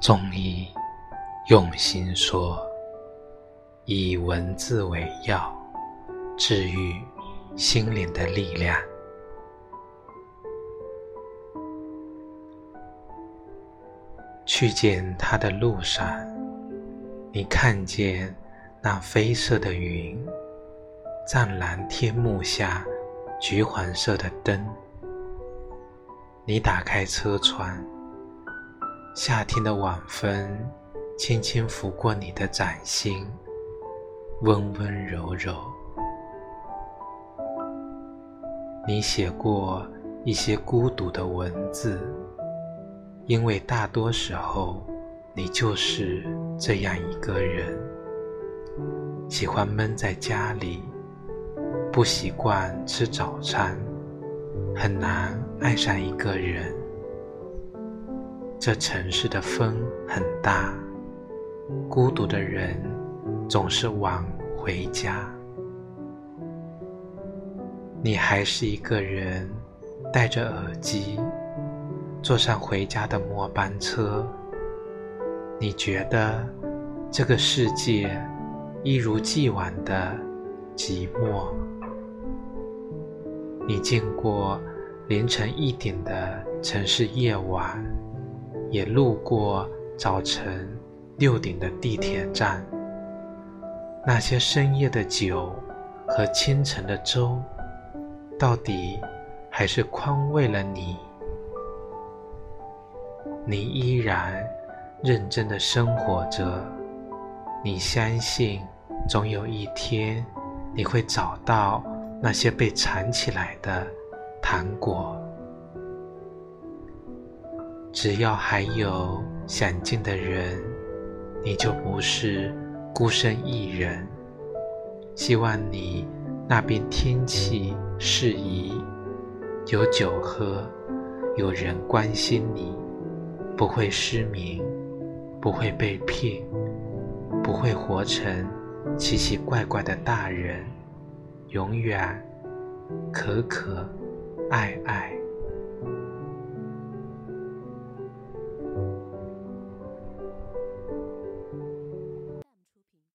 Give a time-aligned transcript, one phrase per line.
[0.00, 0.68] 中医
[1.48, 2.64] 用心说，
[3.84, 5.52] 以文字为药，
[6.36, 6.94] 治愈
[7.56, 8.80] 心灵的力量。
[14.46, 16.08] 去见他的路上，
[17.32, 18.32] 你看见
[18.80, 20.16] 那绯色的云，
[21.26, 22.86] 湛蓝天幕下，
[23.40, 24.64] 橘黄色的灯。
[26.44, 27.76] 你打开车窗，
[29.20, 30.48] 夏天的晚风
[31.16, 33.26] 轻轻拂过你的掌心，
[34.42, 35.56] 温温柔柔。
[38.86, 39.84] 你写过
[40.24, 42.00] 一些孤独的文字，
[43.26, 44.86] 因为大多时候
[45.34, 46.24] 你就是
[46.56, 47.76] 这样一个人，
[49.28, 50.80] 喜欢闷在家里，
[51.92, 53.76] 不习惯吃早餐。
[54.76, 56.72] 很难爱上一个人。
[58.60, 59.76] 这城市的风
[60.08, 60.74] 很大，
[61.88, 62.76] 孤独的人
[63.48, 64.24] 总是晚
[64.56, 65.32] 回家。
[68.02, 69.48] 你还是一个人，
[70.12, 71.20] 戴着耳机，
[72.20, 74.26] 坐上回家的末班车。
[75.60, 76.44] 你觉得
[77.12, 78.20] 这个世界
[78.82, 80.12] 一如既往的
[80.76, 81.52] 寂寞。
[83.68, 84.60] 你见过
[85.06, 87.84] 凌晨一点的城市夜晚，
[88.70, 90.68] 也路过早晨
[91.16, 92.64] 六点的地铁站。
[94.06, 95.54] 那些深夜的酒
[96.06, 97.38] 和清晨的粥，
[98.38, 98.98] 到底
[99.50, 100.96] 还是宽慰了你？
[103.44, 104.44] 你依然
[105.02, 106.64] 认真的生活着，
[107.64, 108.60] 你相信
[109.08, 110.24] 总有一天
[110.74, 111.82] 你会找到。
[112.20, 113.86] 那些被藏起来的
[114.42, 115.16] 糖果，
[117.92, 120.60] 只要还有想见的人，
[121.42, 122.54] 你就不是
[122.94, 124.06] 孤身一人。
[125.14, 126.06] 希望你
[126.48, 128.72] 那边天气适宜，
[129.66, 130.64] 有酒喝，
[131.36, 132.76] 有人关心你，
[133.56, 134.60] 不会失眠，
[135.40, 136.42] 不会被骗，
[137.42, 138.46] 不会活成
[138.96, 140.64] 奇奇怪怪的大人。
[141.48, 141.98] 永远
[143.10, 143.88] 可可
[144.50, 145.10] 爱爱。